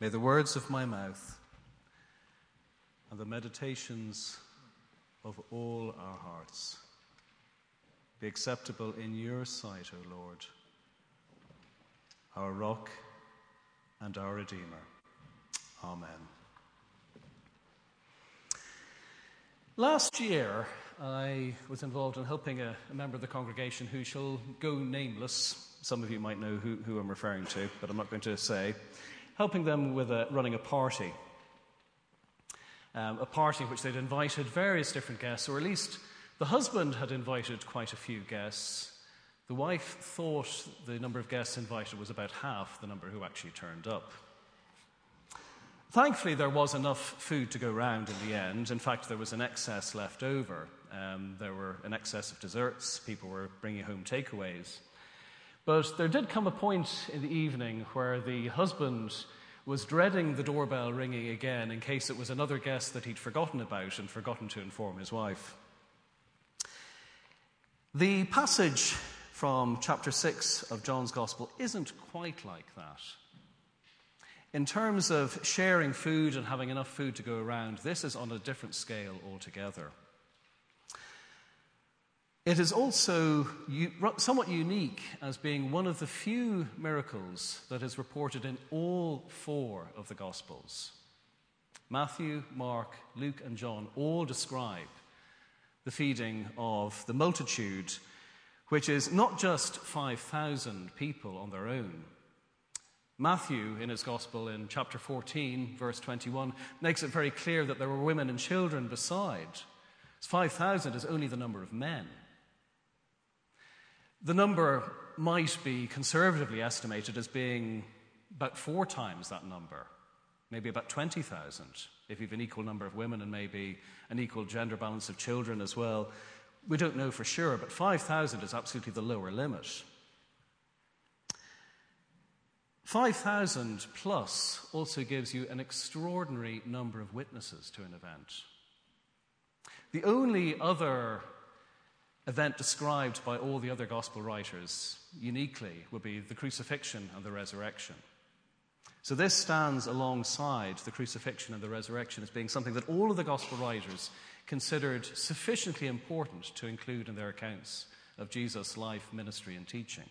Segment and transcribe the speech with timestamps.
[0.00, 1.36] May the words of my mouth
[3.10, 4.38] and the meditations
[5.24, 6.78] of all our hearts
[8.20, 10.46] be acceptable in your sight, O Lord,
[12.36, 12.90] our rock
[14.00, 14.84] and our Redeemer.
[15.82, 16.08] Amen.
[19.76, 20.66] Last year,
[21.02, 25.76] I was involved in helping a, a, member of the congregation who shall go nameless.
[25.82, 28.36] Some of you might know who, who I'm referring to, but I'm not going to
[28.36, 28.74] say.
[29.38, 31.12] Helping them with a, running a party.
[32.94, 35.98] Um, a party in which they'd invited various different guests, or at least
[36.38, 38.92] the husband had invited quite a few guests.
[39.46, 43.52] The wife thought the number of guests invited was about half the number who actually
[43.52, 44.12] turned up.
[45.92, 48.70] Thankfully, there was enough food to go round in the end.
[48.70, 50.68] In fact, there was an excess left over.
[50.92, 52.98] Um, there were an excess of desserts.
[52.98, 54.78] People were bringing home takeaways.
[55.68, 59.14] But there did come a point in the evening where the husband
[59.66, 63.60] was dreading the doorbell ringing again in case it was another guest that he'd forgotten
[63.60, 65.58] about and forgotten to inform his wife.
[67.94, 68.96] The passage
[69.32, 73.00] from chapter 6 of John's Gospel isn't quite like that.
[74.54, 78.32] In terms of sharing food and having enough food to go around, this is on
[78.32, 79.90] a different scale altogether.
[82.48, 83.46] It is also
[84.16, 89.90] somewhat unique as being one of the few miracles that is reported in all four
[89.94, 90.92] of the Gospels.
[91.90, 94.88] Matthew, Mark, Luke, and John all describe
[95.84, 97.92] the feeding of the multitude,
[98.68, 102.02] which is not just 5,000 people on their own,
[103.18, 107.90] Matthew, in his Gospel, in chapter 14, verse 21, makes it very clear that there
[107.90, 109.60] were women and children beside.
[110.22, 112.06] 5,000 is only the number of men.
[114.22, 114.82] The number
[115.16, 117.84] might be conservatively estimated as being
[118.34, 119.86] about four times that number,
[120.50, 121.66] maybe about 20,000,
[122.08, 123.78] if you've an equal number of women and maybe
[124.10, 126.10] an equal gender balance of children as well.
[126.66, 129.82] We don't know for sure, but 5,000 is absolutely the lower limit.
[132.84, 138.42] 5,000 plus also gives you an extraordinary number of witnesses to an event.
[139.92, 141.20] The only other
[142.28, 147.32] event described by all the other gospel writers uniquely would be the crucifixion and the
[147.32, 147.96] resurrection.
[149.02, 153.16] So this stands alongside the crucifixion and the resurrection as being something that all of
[153.16, 154.10] the gospel writers
[154.46, 157.86] considered sufficiently important to include in their accounts
[158.18, 160.04] of Jesus' life, ministry, and teaching.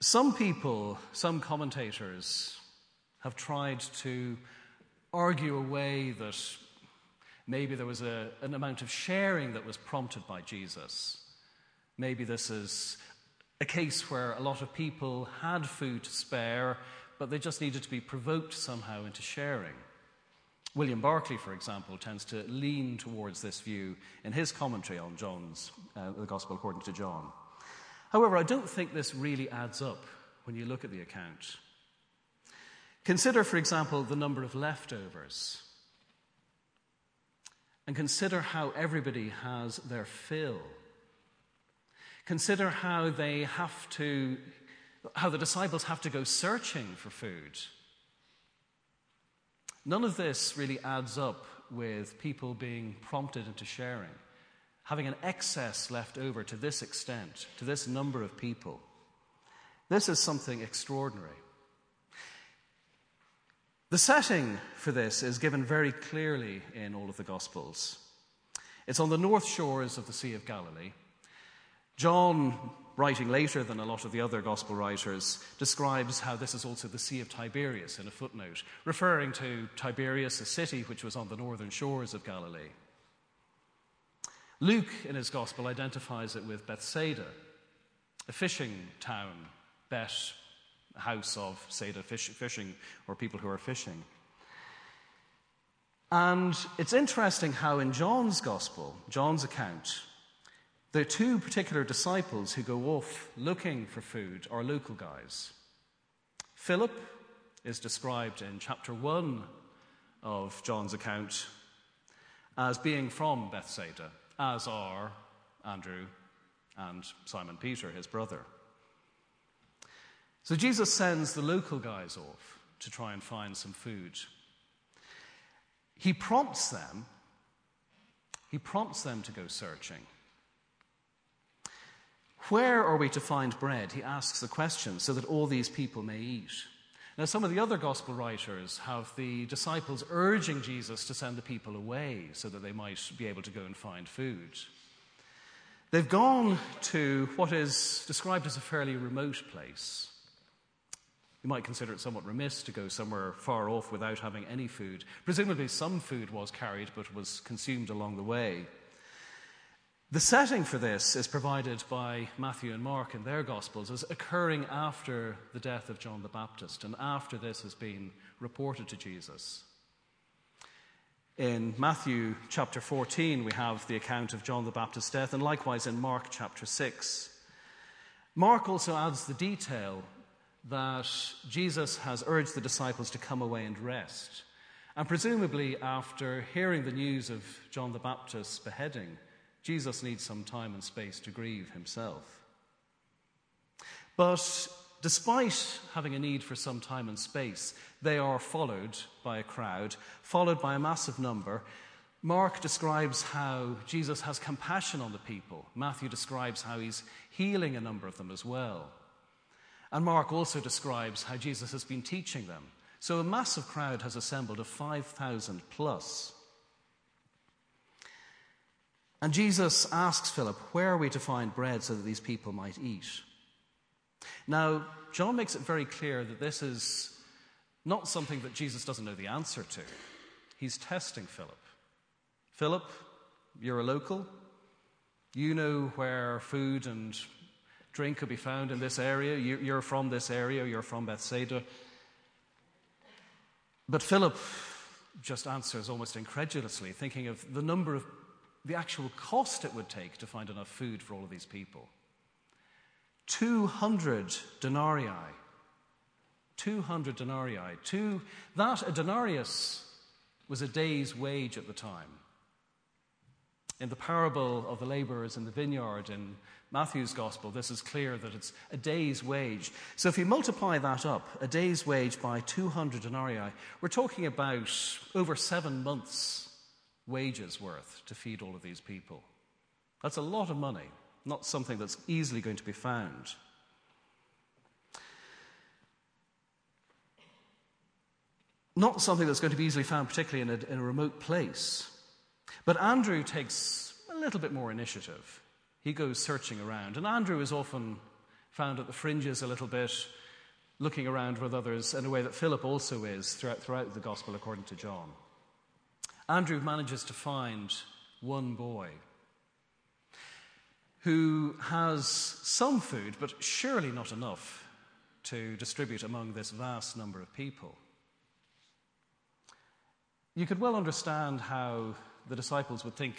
[0.00, 2.56] Some people, some commentators,
[3.20, 4.36] have tried to
[5.12, 6.36] argue away that
[7.46, 11.18] maybe there was a, an amount of sharing that was prompted by Jesus.
[11.98, 12.96] Maybe this is
[13.60, 16.78] a case where a lot of people had food to spare,
[17.18, 19.74] but they just needed to be provoked somehow into sharing.
[20.74, 25.70] William Barclay, for example, tends to lean towards this view in his commentary on John's,
[25.96, 27.30] uh, the Gospel according to John.
[28.10, 30.04] However, I don't think this really adds up
[30.44, 31.56] when you look at the account.
[33.04, 35.62] Consider, for example, the number of leftovers.
[37.92, 40.62] And consider how everybody has their fill.
[42.24, 44.38] Consider how they have to,
[45.12, 47.58] how the disciples have to go searching for food.
[49.84, 54.08] None of this really adds up with people being prompted into sharing
[54.84, 58.80] having an excess left over to this extent, to this number of people.
[59.90, 61.41] This is something extraordinary.
[63.92, 67.98] The setting for this is given very clearly in all of the Gospels.
[68.86, 70.92] It's on the north shores of the Sea of Galilee.
[71.98, 76.64] John, writing later than a lot of the other Gospel writers, describes how this is
[76.64, 81.14] also the Sea of Tiberias in a footnote, referring to Tiberias, a city which was
[81.14, 82.72] on the northern shores of Galilee.
[84.60, 87.26] Luke, in his gospel, identifies it with Bethsaida,
[88.26, 89.48] a fishing town,
[89.90, 90.32] Bet,
[90.96, 92.74] house of Saida fish, fishing,
[93.08, 94.04] or people who are fishing.
[96.10, 100.00] And it's interesting how in John's gospel, John's account,
[100.92, 105.52] the two particular disciples who go off looking for food are local guys.
[106.54, 106.92] Philip
[107.64, 109.42] is described in chapter 1
[110.22, 111.46] of John's account
[112.58, 115.12] as being from Bethsaida as are
[115.64, 116.06] Andrew
[116.76, 118.40] and Simon Peter, his brother.
[120.42, 124.18] So Jesus sends the local guys off to try and find some food.
[125.96, 127.06] He prompts them,
[128.50, 130.04] he prompts them to go searching.
[132.48, 133.92] Where are we to find bread?
[133.92, 136.50] He asks the question, so that all these people may eat.
[137.16, 141.42] Now, some of the other gospel writers have the disciples urging Jesus to send the
[141.42, 144.58] people away so that they might be able to go and find food.
[145.92, 150.08] They've gone to what is described as a fairly remote place.
[151.42, 155.04] You might consider it somewhat remiss to go somewhere far off without having any food.
[155.24, 158.66] Presumably, some food was carried but was consumed along the way.
[160.12, 164.66] The setting for this is provided by Matthew and Mark in their Gospels as occurring
[164.70, 169.64] after the death of John the Baptist and after this has been reported to Jesus.
[171.38, 175.86] In Matthew chapter 14, we have the account of John the Baptist's death, and likewise
[175.86, 177.30] in Mark chapter 6.
[178.34, 180.02] Mark also adds the detail
[180.68, 181.08] that
[181.48, 184.42] Jesus has urged the disciples to come away and rest.
[184.96, 189.18] And presumably, after hearing the news of John the Baptist's beheading,
[189.62, 192.42] Jesus needs some time and space to grieve himself.
[194.16, 194.68] But
[195.00, 199.96] despite having a need for some time and space, they are followed by a crowd,
[200.22, 201.62] followed by a massive number.
[202.22, 205.66] Mark describes how Jesus has compassion on the people.
[205.74, 208.90] Matthew describes how he's healing a number of them as well.
[209.92, 212.64] And Mark also describes how Jesus has been teaching them.
[212.98, 216.32] So a massive crowd has assembled of 5,000 plus.
[219.20, 222.78] And Jesus asks Philip, Where are we to find bread so that these people might
[222.78, 223.06] eat?
[224.48, 227.10] Now, John makes it very clear that this is
[227.84, 229.80] not something that Jesus doesn't know the answer to.
[230.56, 231.58] He's testing Philip.
[232.52, 232.90] Philip,
[233.60, 234.26] you're a local.
[235.34, 237.16] You know where food and
[237.92, 239.36] drink could be found in this area.
[239.36, 240.64] You're from this area.
[240.64, 241.62] You're from Bethsaida.
[243.88, 244.36] But Philip
[245.22, 248.04] just answers almost incredulously, thinking of the number of
[248.64, 251.88] the actual cost it would take to find enough food for all of these people.
[253.26, 255.10] 200 denarii.
[256.56, 257.58] 200 denarii.
[257.84, 258.22] Two,
[258.56, 259.84] that, a denarius,
[260.48, 262.08] was a day's wage at the time.
[263.82, 266.36] In the parable of the laborers in the vineyard in
[266.70, 269.72] Matthew's gospel, this is clear that it's a day's wage.
[269.96, 273.50] So if you multiply that up, a day's wage by 200 denarii,
[273.80, 274.70] we're talking about
[275.16, 276.48] over seven months'
[277.08, 279.24] wages worth to feed all of these people.
[280.00, 280.88] That's a lot of money,
[281.24, 283.34] not something that's easily going to be found.
[288.76, 291.88] Not something that's going to be easily found, particularly in a, in a remote place.
[292.64, 295.40] But Andrew takes a little bit more initiative.
[295.82, 296.96] He goes searching around.
[296.96, 297.96] And Andrew is often
[298.50, 299.92] found at the fringes a little bit,
[300.78, 304.34] looking around with others in a way that Philip also is throughout, throughout the gospel
[304.34, 305.10] according to John.
[306.28, 307.72] Andrew manages to find
[308.20, 308.88] one boy
[311.00, 314.68] who has some food, but surely not enough
[315.24, 317.76] to distribute among this vast number of people.
[320.34, 321.94] You could well understand how
[322.28, 323.14] the disciples would think,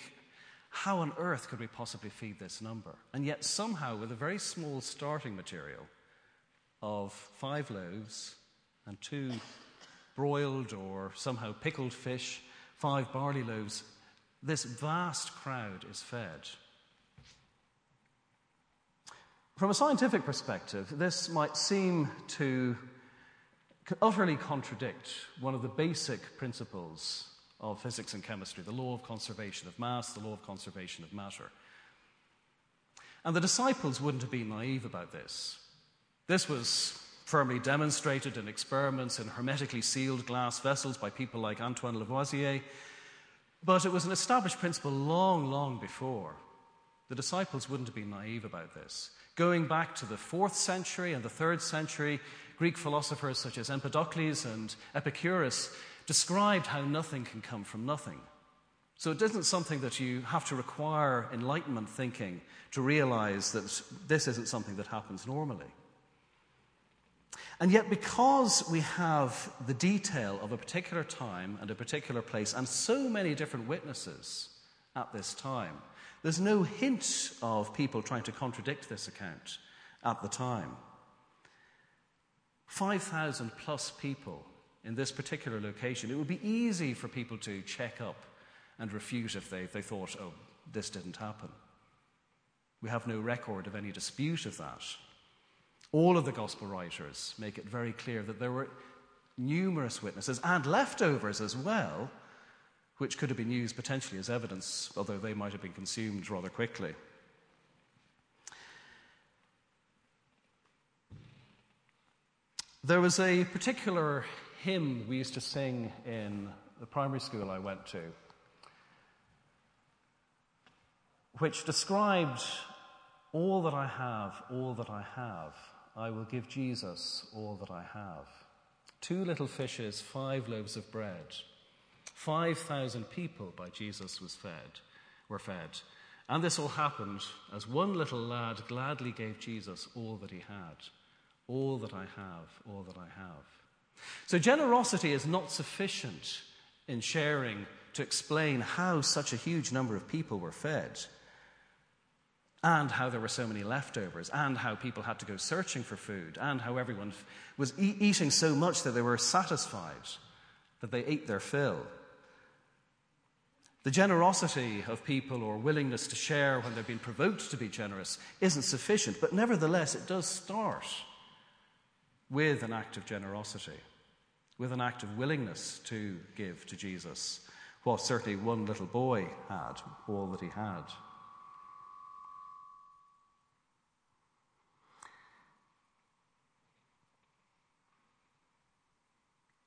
[0.70, 2.96] how on earth could we possibly feed this number?
[3.14, 5.86] And yet, somehow, with a very small starting material
[6.82, 8.36] of five loaves
[8.88, 9.32] and two
[10.16, 12.42] broiled or somehow pickled fish
[12.78, 13.84] five barley loaves,
[14.42, 16.50] this vast crowd is fed.
[19.58, 22.76] From a scientific perspective, this might seem to
[24.02, 27.30] utterly contradict one of the basic principles
[27.64, 31.14] of physics and chemistry the law of conservation of mass, the law of conservation of
[31.14, 31.50] matter.
[33.26, 35.58] And the disciples wouldn't have been naive about this.
[36.28, 41.98] This was firmly demonstrated in experiments in hermetically sealed glass vessels by people like Antoine
[41.98, 42.62] Lavoisier.
[43.64, 46.36] But it was an established principle long, long before.
[47.08, 49.12] The disciples wouldn't have been naive about this.
[49.36, 52.20] Going back to the fourth century and the third century,
[52.58, 55.74] Greek philosophers such as Empedocles and Epicurus
[56.06, 58.20] described how nothing can come from nothing.
[58.96, 62.42] So it isn't something that you have to require enlightenment thinking
[62.72, 65.66] to realize that this isn't something that happens normally.
[67.60, 72.54] And yet, because we have the detail of a particular time and a particular place,
[72.54, 74.50] and so many different witnesses
[74.96, 75.78] at this time,
[76.24, 79.58] there's no hint of people trying to contradict this account
[80.04, 80.78] at the time.
[82.68, 84.46] 5,000 plus people
[84.84, 88.24] in this particular location, it would be easy for people to check up
[88.80, 90.34] and refute if they, they thought, oh,
[90.72, 91.50] this didn't happen.
[92.82, 94.84] We have no record of any dispute of that.
[95.92, 98.70] All of the gospel writers make it very clear that there were
[99.38, 102.10] numerous witnesses and leftovers as well,
[102.98, 106.50] which could have been used potentially as evidence, although they might have been consumed rather
[106.50, 106.94] quickly.
[112.84, 114.26] There was a particular
[114.64, 118.02] hymn we used to sing in the primary school I went to,
[121.40, 122.42] which described
[123.34, 125.54] all that I have, all that I have.
[125.98, 128.28] I will give Jesus all that I have.
[129.02, 131.36] Two little fishes, five loaves of bread.
[132.14, 134.80] 5,000 people by Jesus was fed,
[135.28, 135.82] were fed.
[136.30, 137.22] And this all happened
[137.54, 140.78] as one little lad gladly gave Jesus all that he had.
[141.48, 143.63] All that I have, all that I have.
[144.26, 146.42] So generosity is not sufficient
[146.88, 151.00] in sharing to explain how such a huge number of people were fed,
[152.64, 155.96] and how there were so many leftovers, and how people had to go searching for
[155.96, 157.14] food, and how everyone
[157.58, 160.08] was e- eating so much that they were satisfied,
[160.82, 161.86] that they ate their fill.
[163.84, 168.18] The generosity of people or willingness to share when they've been provoked to be generous
[168.40, 170.86] isn't sufficient, but nevertheless, it does start
[172.30, 173.80] with an act of generosity,
[174.58, 177.42] with an act of willingness to give to Jesus
[177.84, 179.74] what certainly one little boy had,
[180.08, 180.84] all that he had.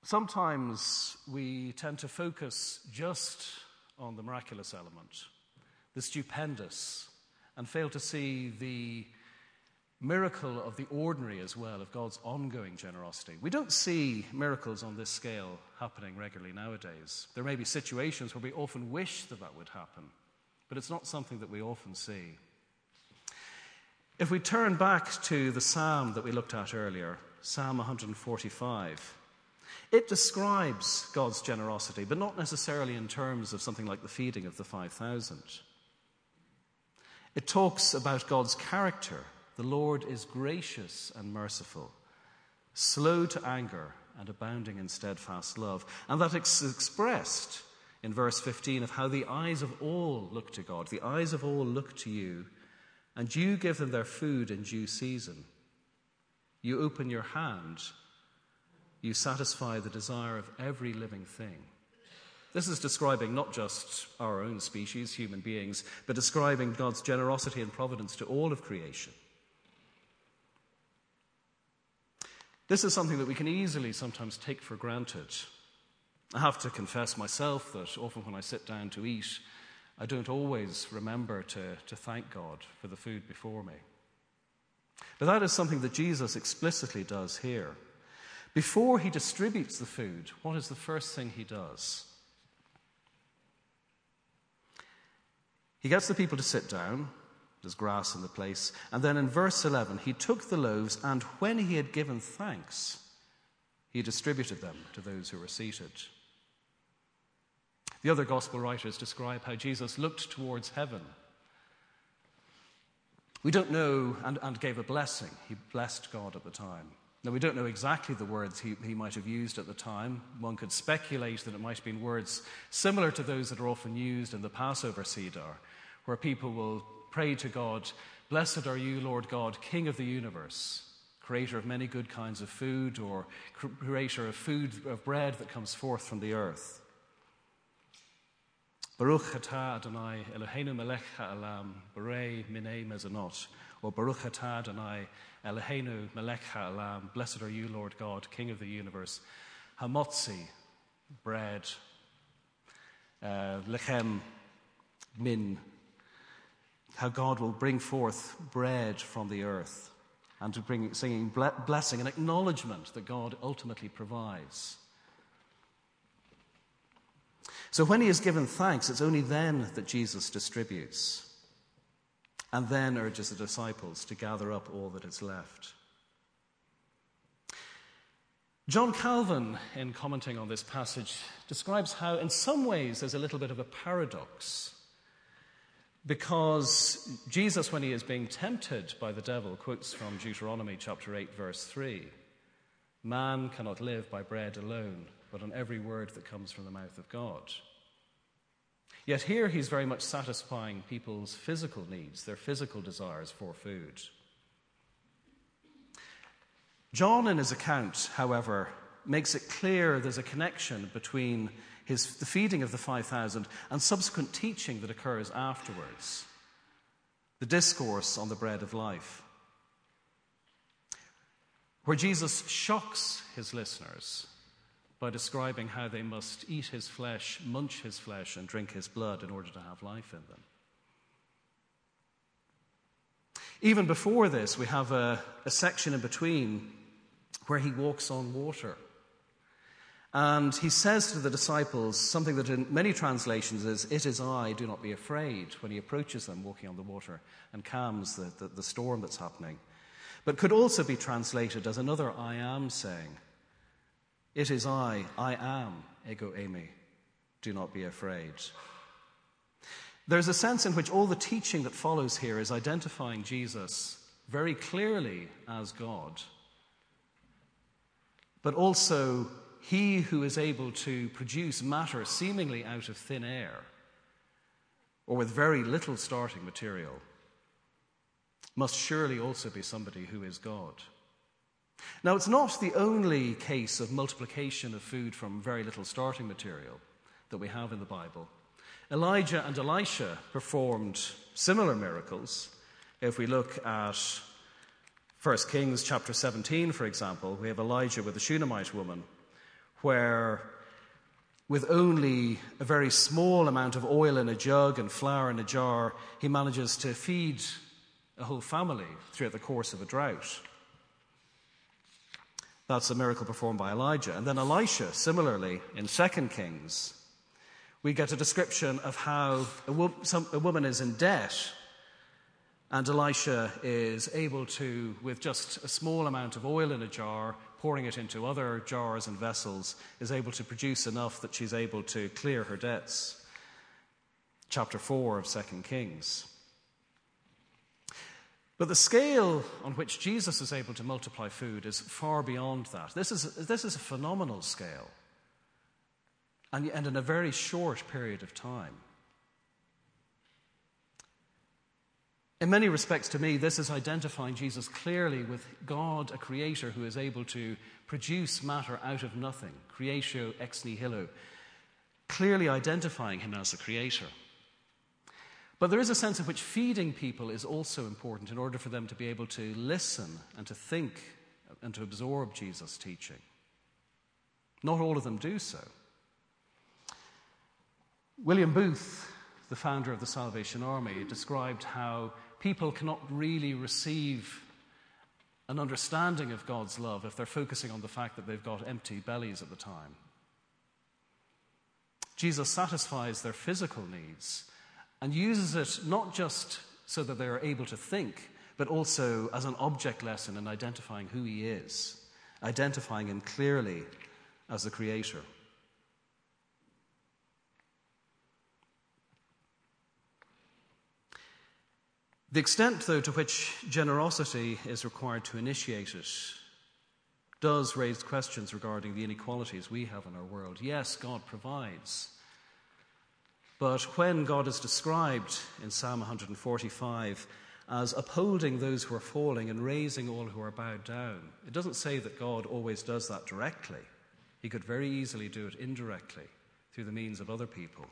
[0.03, 3.49] Sometimes we tend to focus just
[3.99, 5.25] on the miraculous element,
[5.97, 7.09] the stupendous,
[7.57, 9.05] and fail to see the
[10.01, 13.37] miracle of the ordinary as well, of God's ongoing generosity.
[13.41, 17.29] We don't see miracles on this scale happening regularly nowadays.
[17.35, 20.05] There may be situations where we often wish that that would happen,
[20.69, 22.37] but it's not something that we often see.
[24.19, 29.15] If we turn back to the psalm that we looked at earlier, Psalm 145,
[29.93, 34.57] it describes God's generosity, but not necessarily in terms of something like the feeding of
[34.57, 35.43] the 5,000.
[37.35, 39.25] It talks about God's character.
[39.57, 41.91] The Lord is gracious and merciful,
[42.75, 45.85] slow to anger, and abounding in steadfast love.
[46.09, 47.63] And that is expressed
[48.03, 50.89] in verse 15 of how the eyes of all look to God.
[50.89, 52.47] The eyes of all look to you,
[53.15, 55.45] and you give them their food in due season.
[56.63, 57.81] You open your hand
[59.07, 61.59] you satisfy the desire of every living thing.
[62.53, 67.73] This is describing not just our own species, human beings, but describing God's generosity and
[67.73, 69.13] providence to all of creation.
[72.69, 75.35] This is something that we can easily sometimes take for granted.
[76.35, 79.39] I have to confess myself that often when I sit down to eat,
[79.99, 83.75] I don't always remember to, to thank God for the food before me.
[85.19, 87.77] But that is something that Jesus explicitly does here.
[88.53, 92.05] Before he distributes the food, what is the first thing he does?
[95.79, 97.09] He gets the people to sit down.
[97.67, 98.71] There's grass in the place.
[98.93, 103.03] And then in verse 11, he took the loaves, and when he had given thanks,
[103.91, 105.91] he distributed them to those who were seated.
[108.05, 111.01] The other gospel writers describe how Jesus looked towards heaven.
[113.43, 115.31] We don't know, and, and gave a blessing.
[115.49, 116.93] He blessed God at the time.
[117.25, 120.23] Now, we don't know exactly the words he, he might have used at the time.
[120.39, 123.97] One could speculate that it might have been words similar to those that are often
[123.97, 125.59] used in the Passover Seder,
[126.05, 126.85] where people will
[127.17, 127.91] pray to God,
[128.29, 130.83] Blessed are you, Lord God, King of the universe,
[131.23, 135.73] creator of many good kinds of food, or creator of food, of bread that comes
[135.73, 136.83] forth from the earth.
[138.99, 143.47] Baruch atah Adonai Eloheinu melech ha'alam, Berei minei mezonot,
[143.81, 145.09] or Baruch atah Adonai
[145.43, 149.21] Eloheinu melech ha'alam, blessed are you, Lord God, King of the universe.
[149.81, 150.49] Hamotzi,
[151.25, 151.63] bread.
[153.23, 154.21] Uh, lechem,
[155.19, 155.57] min,
[156.97, 159.91] how God will bring forth bread from the earth
[160.41, 161.33] and to bring singing
[161.67, 164.77] blessing and acknowledgement that God ultimately provides.
[167.71, 171.31] So when he is given thanks, it's only then that Jesus distributes
[172.53, 175.75] and then urges the disciples to gather up all that is left.
[178.69, 183.39] John Calvin, in commenting on this passage, describes how, in some ways, there's a little
[183.39, 184.73] bit of a paradox.
[186.07, 191.35] Because Jesus, when he is being tempted by the devil, quotes from Deuteronomy chapter 8,
[191.35, 192.07] verse 3
[193.03, 196.97] Man cannot live by bread alone, but on every word that comes from the mouth
[196.97, 197.53] of God.
[199.05, 204.01] Yet here he's very much satisfying people's physical needs, their physical desires for food.
[206.93, 208.69] John, in his account, however,
[209.05, 211.51] makes it clear there's a connection between
[211.87, 216.27] his, the feeding of the 5,000 and subsequent teaching that occurs afterwards
[217.41, 219.23] the discourse on the bread of life.
[221.87, 224.27] where Jesus shocks his listeners
[224.99, 229.23] by describing how they must eat his flesh, munch his flesh, and drink his blood
[229.23, 230.41] in order to have life in them.
[233.63, 236.73] Even before this, we have a, a section in between
[237.47, 238.77] where he walks on water.
[240.19, 244.55] And he says to the disciples something that in many translations is, It is I,
[244.55, 247.21] do not be afraid, when he approaches them walking on the water
[247.53, 249.59] and calms the, the, the storm that's happening.
[250.25, 253.19] But could also be translated as another I am saying,
[254.35, 256.69] It is I, I am, ego eimi,
[257.43, 258.33] do not be afraid.
[260.09, 263.99] There's a sense in which all the teaching that follows here is identifying Jesus
[264.31, 266.23] very clearly as God,
[268.41, 269.29] but also
[269.69, 273.65] he who is able to produce matter seemingly out of thin air
[275.09, 276.93] or with very little starting material
[278.55, 280.75] must surely also be somebody who is God.
[282.05, 286.81] Now, it's not the only case of multiplication of food from very little starting material
[287.31, 288.29] that we have in the Bible.
[288.93, 291.01] Elijah and Elisha performed
[291.35, 292.51] similar miracles.
[293.01, 293.99] If we look at
[295.23, 299.03] 1 Kings chapter 17, for example, we have Elijah with the Shunammite woman,
[299.83, 300.43] where
[301.49, 305.45] with only a very small amount of oil in a jug and flour in a
[305.45, 307.41] jar, he manages to feed
[308.19, 310.41] a whole family throughout the course of a drought.
[312.69, 314.17] That's a miracle performed by Elijah.
[314.17, 316.95] And then Elisha, similarly, in 2 Kings,
[317.85, 321.37] we get a description of how a, wo- some, a woman is in debt,
[322.73, 327.37] and Elisha is able to, with just a small amount of oil in a jar,
[327.61, 331.83] pouring it into other jars and vessels, is able to produce enough that she's able
[331.85, 333.23] to clear her debts.
[334.49, 336.27] Chapter 4 of 2 Kings.
[338.59, 342.93] But the scale on which Jesus is able to multiply food is far beyond that.
[342.95, 344.89] This is, this is a phenomenal scale
[346.53, 348.75] and, and in a very short period of time.
[352.41, 356.85] In many respects, to me, this is identifying Jesus clearly with God, a creator who
[356.85, 361.09] is able to produce matter out of nothing, creatio ex nihilo,
[362.09, 364.07] clearly identifying him as a creator.
[365.59, 368.69] But there is a sense in which feeding people is also important in order for
[368.69, 370.93] them to be able to listen and to think
[371.63, 373.17] and to absorb Jesus' teaching.
[374.63, 375.65] Not all of them do so.
[378.23, 379.11] William Booth,
[379.49, 382.13] the founder of the Salvation Army, described how
[382.47, 384.41] people cannot really receive
[385.49, 389.01] an understanding of God's love if they're focusing on the fact that they've got empty
[389.01, 389.97] bellies at the time.
[392.15, 394.45] Jesus satisfies their physical needs
[395.03, 399.57] and uses it not just so that they're able to think, but also as an
[399.59, 402.01] object lesson in identifying who he is,
[402.45, 403.83] identifying him clearly
[404.49, 405.23] as the creator.
[412.33, 416.09] The extent, though, to which generosity is required to initiate it
[417.41, 420.59] does raise questions regarding the inequalities we have in our world.
[420.61, 422.09] Yes, God provides.
[423.59, 427.27] But when God is described in Psalm 145
[427.69, 431.77] as upholding those who are falling and raising all who are bowed down, it doesn't
[431.77, 433.81] say that God always does that directly.
[434.43, 436.25] He could very easily do it indirectly
[436.73, 437.87] through the means of other people.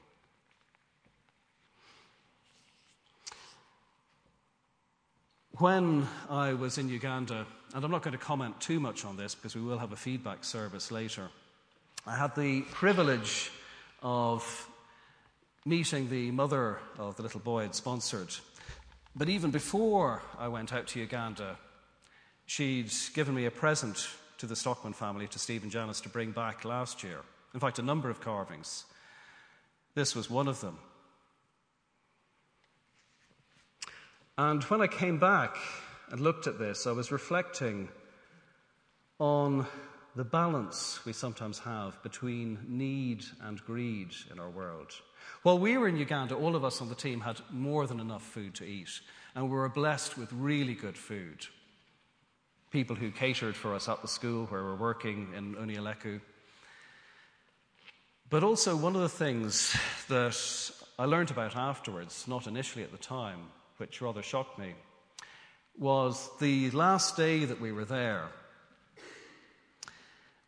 [5.58, 9.36] When I was in Uganda, and I'm not going to comment too much on this
[9.36, 11.28] because we will have a feedback service later,
[12.04, 13.52] I had the privilege
[14.02, 14.68] of
[15.64, 18.34] meeting the mother of the little boy I'd sponsored.
[19.14, 21.56] But even before I went out to Uganda,
[22.46, 26.32] she'd given me a present to the Stockman family, to Steve and Janice, to bring
[26.32, 27.20] back last year.
[27.54, 28.86] In fact, a number of carvings.
[29.94, 30.78] This was one of them.
[34.36, 35.56] And when I came back
[36.10, 37.88] and looked at this, I was reflecting
[39.20, 39.66] on
[40.16, 44.92] the balance we sometimes have between need and greed in our world.
[45.42, 48.24] While we were in Uganda, all of us on the team had more than enough
[48.24, 49.00] food to eat,
[49.36, 51.46] and we were blessed with really good food.
[52.72, 56.20] People who catered for us at the school where we're working in Unialeku.
[58.30, 59.76] But also, one of the things
[60.08, 60.36] that
[60.98, 63.50] I learned about afterwards, not initially at the time,
[63.84, 64.72] which rather shocked me,
[65.78, 68.28] was the last day that we were there.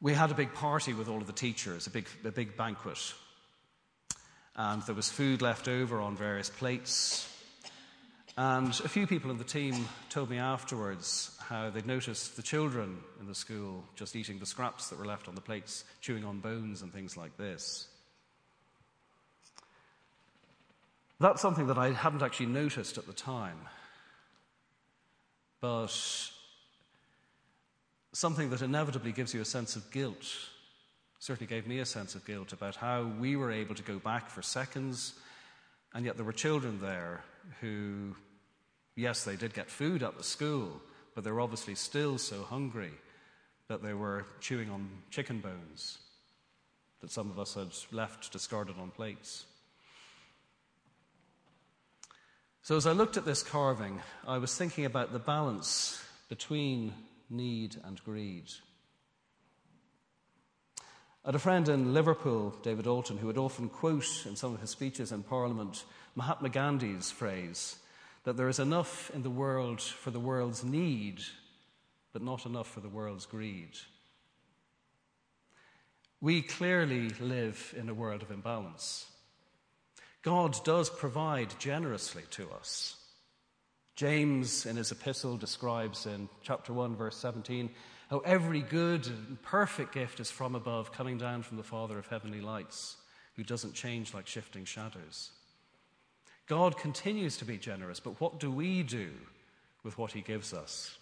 [0.01, 3.13] We had a big party with all of the teachers, a big, a big banquet.
[4.55, 7.31] And there was food left over on various plates.
[8.39, 13.01] And a few people in the team told me afterwards how they'd noticed the children
[13.21, 16.41] in the school just eating the scraps that were left on the plates, chewing on
[16.41, 17.87] bones and things like this.
[21.19, 23.59] That's something that I hadn't actually noticed at the time,
[25.61, 25.97] but
[28.13, 30.27] something that inevitably gives you a sense of guilt.
[31.19, 34.29] Certainly gave me a sense of guilt about how we were able to go back
[34.29, 35.15] for seconds,
[35.95, 37.25] and yet there were children there
[37.63, 38.15] who,
[38.95, 40.83] yes, they did get food at the school,
[41.15, 42.93] but they were obviously still so hungry
[43.69, 45.99] that they were chewing on chicken bones
[47.01, 49.47] that some of us had left discarded on plates.
[52.67, 56.93] So, as I looked at this carving, I was thinking about the balance between
[57.31, 58.51] need and greed.
[61.25, 64.61] I had a friend in Liverpool, David Alton, who would often quote in some of
[64.61, 65.85] his speeches in Parliament
[66.17, 67.77] Mahatma Gandhi's phrase
[68.25, 71.21] that there is enough in the world for the world's need,
[72.13, 73.77] but not enough for the world's greed.
[76.21, 79.07] We clearly live in a world of imbalance.
[80.27, 82.97] God does provide generously to us.
[83.95, 87.71] James, in his epistle, describes in chapter 1, verse 17,
[88.11, 92.09] how every good and perfect gift is from above, coming down from the Father of
[92.09, 92.97] heavenly lights,
[93.37, 95.31] who doesn't change like shifting shadows.
[96.49, 99.11] God continues to be generous, but what do we do
[99.85, 100.99] with what he gives us?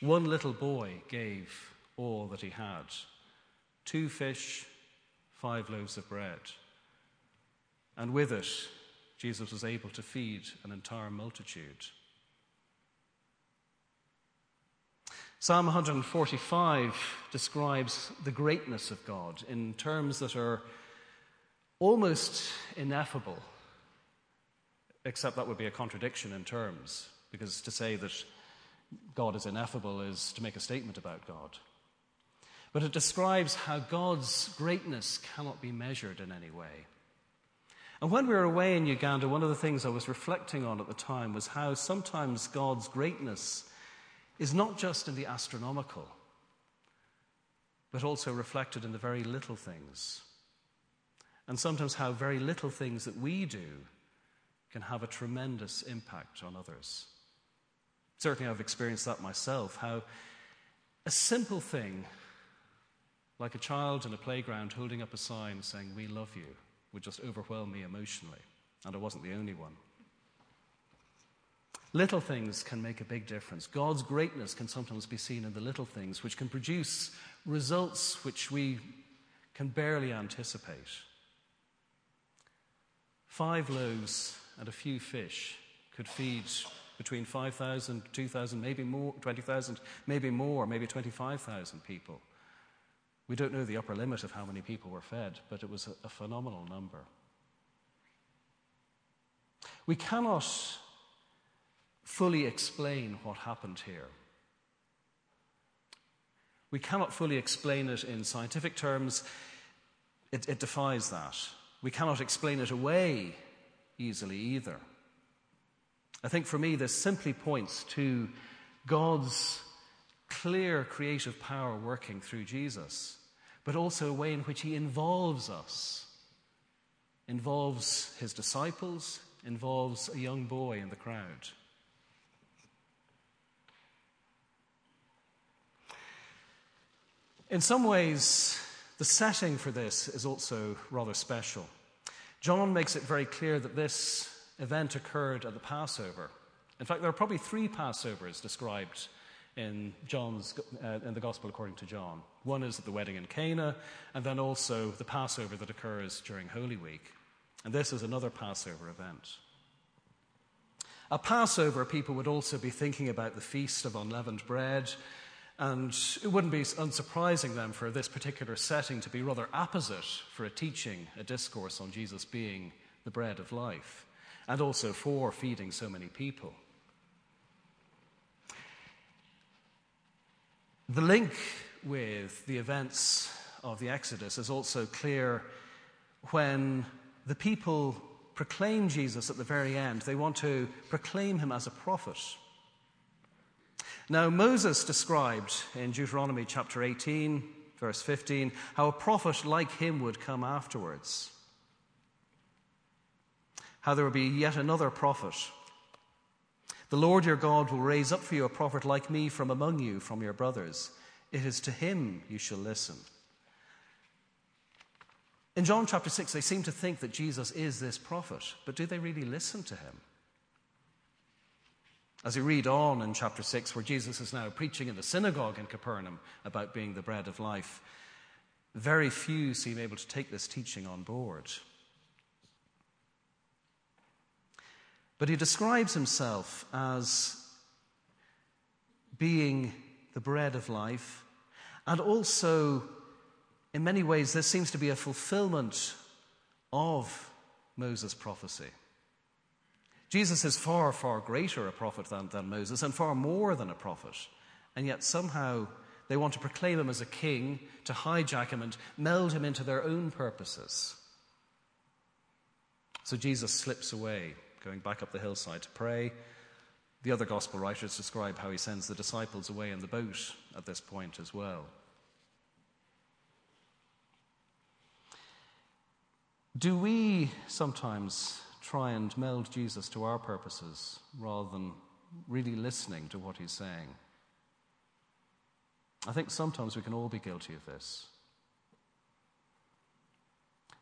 [0.00, 2.86] One little boy gave all that he had
[3.84, 4.66] two fish,
[5.32, 6.40] five loaves of bread.
[7.96, 8.48] And with it,
[9.18, 11.86] Jesus was able to feed an entire multitude.
[15.38, 16.94] Psalm 145
[17.32, 20.62] describes the greatness of God in terms that are
[21.80, 23.38] almost ineffable,
[25.04, 28.24] except that would be a contradiction in terms, because to say that
[29.16, 31.58] God is ineffable is to make a statement about God.
[32.72, 36.86] But it describes how God's greatness cannot be measured in any way.
[38.02, 40.80] And when we were away in Uganda, one of the things I was reflecting on
[40.80, 43.62] at the time was how sometimes God's greatness
[44.40, 46.08] is not just in the astronomical,
[47.92, 50.20] but also reflected in the very little things.
[51.46, 53.86] And sometimes how very little things that we do
[54.72, 57.06] can have a tremendous impact on others.
[58.18, 60.02] Certainly, I've experienced that myself, how
[61.06, 62.04] a simple thing,
[63.38, 66.56] like a child in a playground holding up a sign saying, We love you,
[66.92, 68.38] would just overwhelm me emotionally.
[68.84, 69.72] And I wasn't the only one.
[71.94, 73.66] Little things can make a big difference.
[73.66, 77.10] God's greatness can sometimes be seen in the little things, which can produce
[77.44, 78.78] results which we
[79.54, 80.88] can barely anticipate.
[83.26, 85.56] Five loaves and a few fish
[85.94, 86.44] could feed
[86.96, 92.20] between 5,000, 2,000, maybe more, 20,000, maybe more, maybe 25,000 people.
[93.28, 95.88] We don't know the upper limit of how many people were fed, but it was
[96.04, 96.98] a, phenomenal number.
[99.86, 100.46] We cannot
[102.02, 104.08] fully explain what happened here.
[106.70, 109.24] We cannot fully explain it in scientific terms.
[110.32, 111.36] It, it, defies that.
[111.82, 113.34] We cannot explain it away
[113.98, 114.76] easily either.
[116.24, 118.28] I think for me, this simply points to
[118.86, 119.60] God's
[120.40, 123.18] clear creative power working through Jesus
[123.64, 126.06] but also a way in which he involves us,
[127.28, 131.48] involves his disciples, involves a young boy in the crowd.
[137.50, 138.58] In some ways,
[138.98, 141.66] the setting for this is also rather special.
[142.40, 146.30] John makes it very clear that this event occurred at the Passover.
[146.80, 149.08] In fact, there are probably three Passovers described
[149.56, 152.22] in John's uh, in the Gospel according to John.
[152.44, 153.76] One is at the wedding in Cana,
[154.14, 157.12] and then also the Passover that occurs during Holy Week.
[157.64, 159.36] And this is another Passover event.
[161.10, 164.90] At Passover, people would also be thinking about the feast of unleavened bread,
[165.58, 170.46] and it wouldn't be unsurprising then for this particular setting to be rather apposite for
[170.46, 172.72] a teaching, a discourse on Jesus being
[173.04, 174.06] the bread of life,
[174.48, 176.54] and also for feeding so many people.
[180.94, 181.32] The link
[181.84, 183.32] with the events
[183.64, 185.42] of the Exodus is also clear
[186.32, 186.84] when
[187.26, 187.96] the people
[188.34, 190.02] proclaim Jesus at the very end.
[190.02, 192.18] They want to proclaim him as a prophet.
[194.10, 197.42] Now, Moses described in Deuteronomy chapter 18,
[197.78, 201.30] verse 15, how a prophet like him would come afterwards.
[203.82, 205.34] how there would be yet another prophet.
[206.92, 209.78] The Lord your God will raise up for you a prophet like me from among
[209.78, 210.90] you, from your brothers.
[211.32, 212.96] It is to him you shall listen.
[215.56, 218.84] In John chapter 6, they seem to think that Jesus is this prophet, but do
[218.84, 220.02] they really listen to him?
[222.26, 225.58] As we read on in chapter 6, where Jesus is now preaching in the synagogue
[225.58, 227.80] in Capernaum about being the bread of life,
[228.74, 231.50] very few seem able to take this teaching on board.
[235.22, 237.36] But he describes himself as
[239.16, 239.72] being
[240.14, 241.24] the bread of life,
[241.86, 242.82] and also,
[243.72, 245.94] in many ways, this seems to be a fulfillment
[246.72, 247.30] of
[247.76, 248.66] Moses' prophecy.
[250.10, 253.74] Jesus is far, far greater a prophet than, than Moses and far more than a
[253.74, 254.16] prophet.
[254.74, 255.68] And yet somehow
[256.08, 259.62] they want to proclaim him as a king, to hijack him and meld him into
[259.62, 260.96] their own purposes.
[263.04, 266.12] So Jesus slips away, going back up the hillside to pray.
[267.02, 270.66] The other gospel writers describe how he sends the disciples away in the boat at
[270.66, 271.66] this point as well.
[276.56, 281.72] Do we sometimes try and meld Jesus to our purposes rather than
[282.28, 283.88] really listening to what he's saying.
[286.06, 288.06] I think sometimes we can all be guilty of this.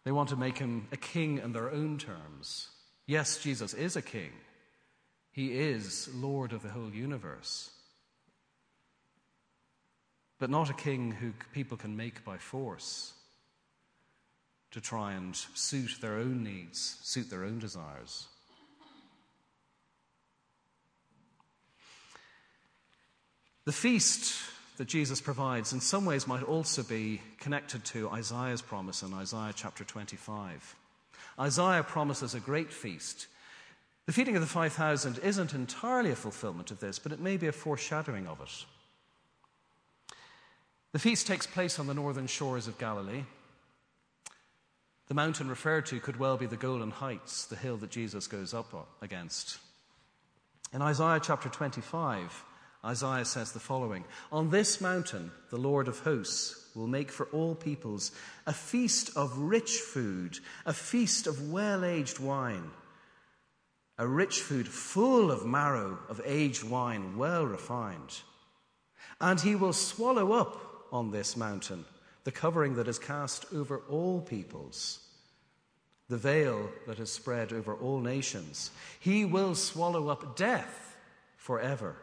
[0.04, 2.68] They want to make him a king in their own terms.
[3.10, 4.30] Yes, Jesus is a king,
[5.32, 7.70] he is Lord of the whole universe.
[10.38, 13.12] But not a king who people can make by force
[14.70, 18.28] to try and suit their own needs, suit their own desires.
[23.64, 24.40] The feast
[24.76, 29.52] that Jesus provides in some ways might also be connected to Isaiah's promise in Isaiah
[29.52, 30.76] chapter 25.
[31.38, 33.26] Isaiah promises a great feast.
[34.06, 37.46] The feeding of the 5,000 isn't entirely a fulfillment of this, but it may be
[37.46, 38.64] a foreshadowing of it.
[40.92, 43.24] The feast takes place on the northern shores of Galilee.
[45.06, 48.54] The mountain referred to could well be the Golan Heights, the hill that Jesus goes
[48.54, 49.58] up against.
[50.72, 52.44] In Isaiah chapter 25,
[52.84, 57.54] Isaiah says the following On this mountain, the Lord of hosts will make for all
[57.54, 58.12] peoples
[58.46, 62.70] a feast of rich food, a feast of well aged wine,
[63.98, 68.20] a rich food full of marrow of aged wine, well refined.
[69.20, 71.84] And he will swallow up on this mountain
[72.24, 75.00] the covering that is cast over all peoples,
[76.08, 78.70] the veil that is spread over all nations.
[78.98, 80.96] He will swallow up death
[81.36, 81.96] forever.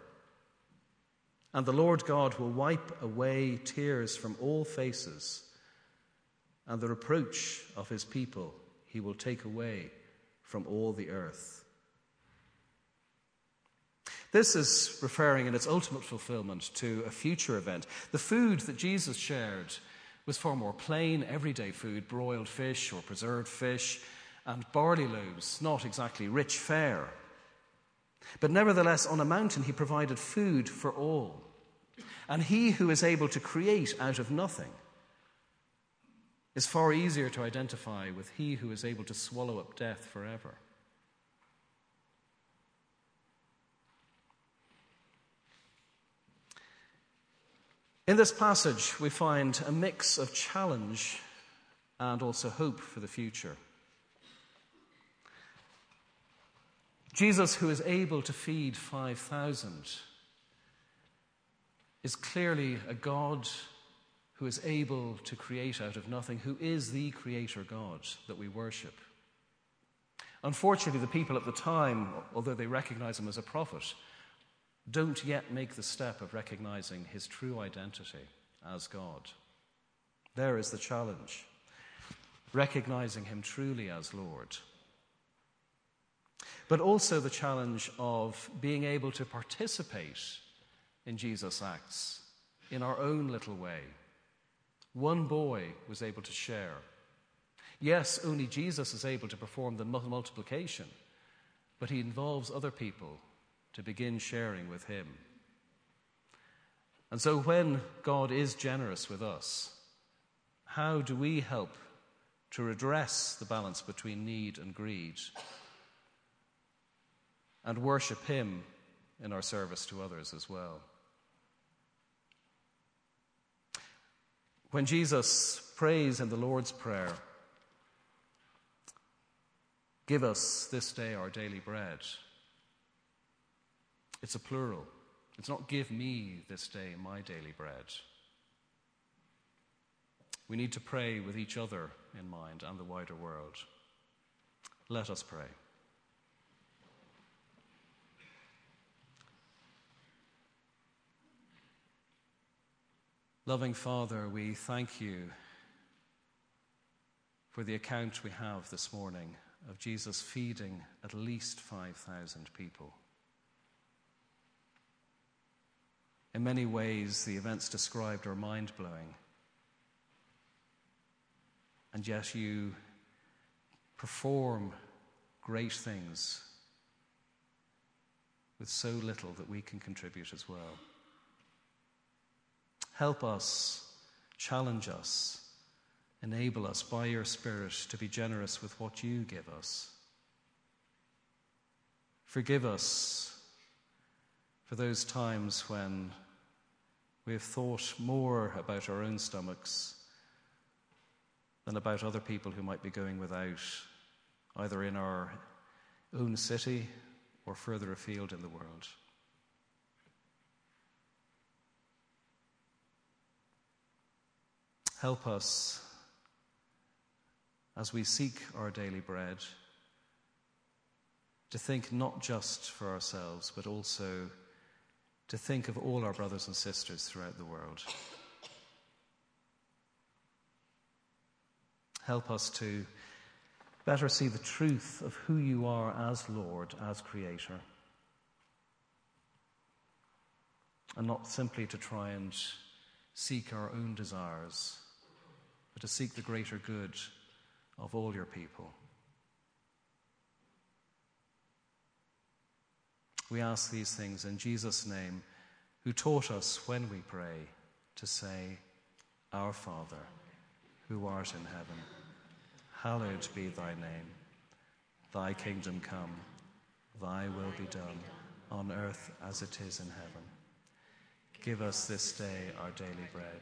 [1.58, 5.42] And the Lord God will wipe away tears from all faces,
[6.68, 8.54] and the reproach of his people
[8.86, 9.90] he will take away
[10.44, 11.66] from all the earth.
[14.32, 17.88] This is referring in its ultimate fulfillment to a future event.
[18.12, 19.74] The food that Jesus shared
[20.28, 24.00] was far more plain, everyday food broiled fish or preserved fish,
[24.46, 27.10] and barley loaves, not exactly rich fare.
[28.40, 31.46] But nevertheless, on a mountain, he provided food for all.
[32.30, 34.72] And he who is able to create out of nothing
[36.56, 40.56] is far easier to identify with he who is able to swallow up death forever.
[48.08, 51.20] In this passage, we find a mix of challenge
[52.00, 53.58] and also hope for the future.
[57.14, 59.74] Jesus, who is able to feed 5,000,
[62.04, 63.48] is clearly a God
[64.34, 68.48] who is able to create out of nothing, who is the creator God that we
[68.48, 68.94] worship.
[70.44, 73.94] Unfortunately, the people at the time, although they recognize him as a prophet,
[74.90, 78.26] don't yet make the step of recognizing his true identity
[78.66, 79.30] as God.
[80.36, 81.46] There is the challenge
[82.54, 84.56] recognizing him truly as Lord.
[86.70, 90.20] But also the challenge of being able to participate
[91.08, 92.22] in Jesus' acts
[92.70, 93.80] in our own little way.
[94.94, 96.76] One boy was able to share.
[97.80, 100.86] Yes, only Jesus is able to perform the multiplication,
[101.80, 103.20] but he involves other people
[103.78, 105.06] to begin sharing with Him.
[107.12, 109.72] And so, when God is generous with us,
[110.66, 111.78] how do we help
[112.52, 115.20] to redress the balance between need and greed
[117.64, 118.64] and worship Him
[119.24, 120.82] in our service to others as well?
[124.72, 127.14] When Jesus prays in the Lord's Prayer,
[130.08, 132.00] Give us this day our daily bread.
[134.24, 134.86] It's a plural.
[135.38, 137.94] It's not give me this day my daily bread.
[140.48, 143.58] We need to pray with each other in mind and the wider world.
[144.88, 145.48] Let us pray.
[153.48, 155.30] Loving Father, we thank you
[157.50, 159.38] for the account we have this morning
[159.70, 162.94] of Jesus feeding at least 5,000 people.
[166.36, 169.16] In many ways, the events described are mind blowing.
[171.94, 172.76] And yet, you
[173.96, 174.74] perform
[175.42, 176.42] great things
[178.60, 180.78] with so little that we can contribute as well.
[182.98, 183.86] Help us,
[184.40, 185.46] challenge us,
[186.24, 189.92] enable us by your Spirit to be generous with what you give us.
[192.26, 193.40] Forgive us
[194.66, 196.12] for those times when
[197.28, 199.94] we have thought more about our own stomachs
[201.66, 203.60] than about other people who might be going without,
[204.56, 205.32] either in our
[206.18, 206.88] own city
[207.46, 208.88] or further afield in the world.
[215.00, 215.80] Help us
[217.78, 219.38] as we seek our daily bread
[221.52, 224.28] to think not just for ourselves, but also
[225.28, 227.84] to think of all our brothers and sisters throughout the world.
[232.04, 232.84] Help us to
[233.86, 237.60] better see the truth of who you are as Lord, as Creator,
[240.96, 242.36] and not simply to try and
[243.14, 244.80] seek our own desires
[245.78, 246.96] but to seek the greater good
[247.78, 248.74] of all your people.
[253.30, 255.22] We ask these things in Jesus' name,
[255.84, 257.46] who taught us when we pray
[257.98, 258.58] to say,
[259.34, 260.02] Our Father,
[260.90, 261.84] who art in heaven,
[262.82, 264.10] hallowed be thy name.
[265.14, 266.16] Thy kingdom come,
[267.00, 268.00] thy will be done,
[268.50, 270.26] on earth as it is in heaven.
[271.44, 273.42] Give us this day our daily bread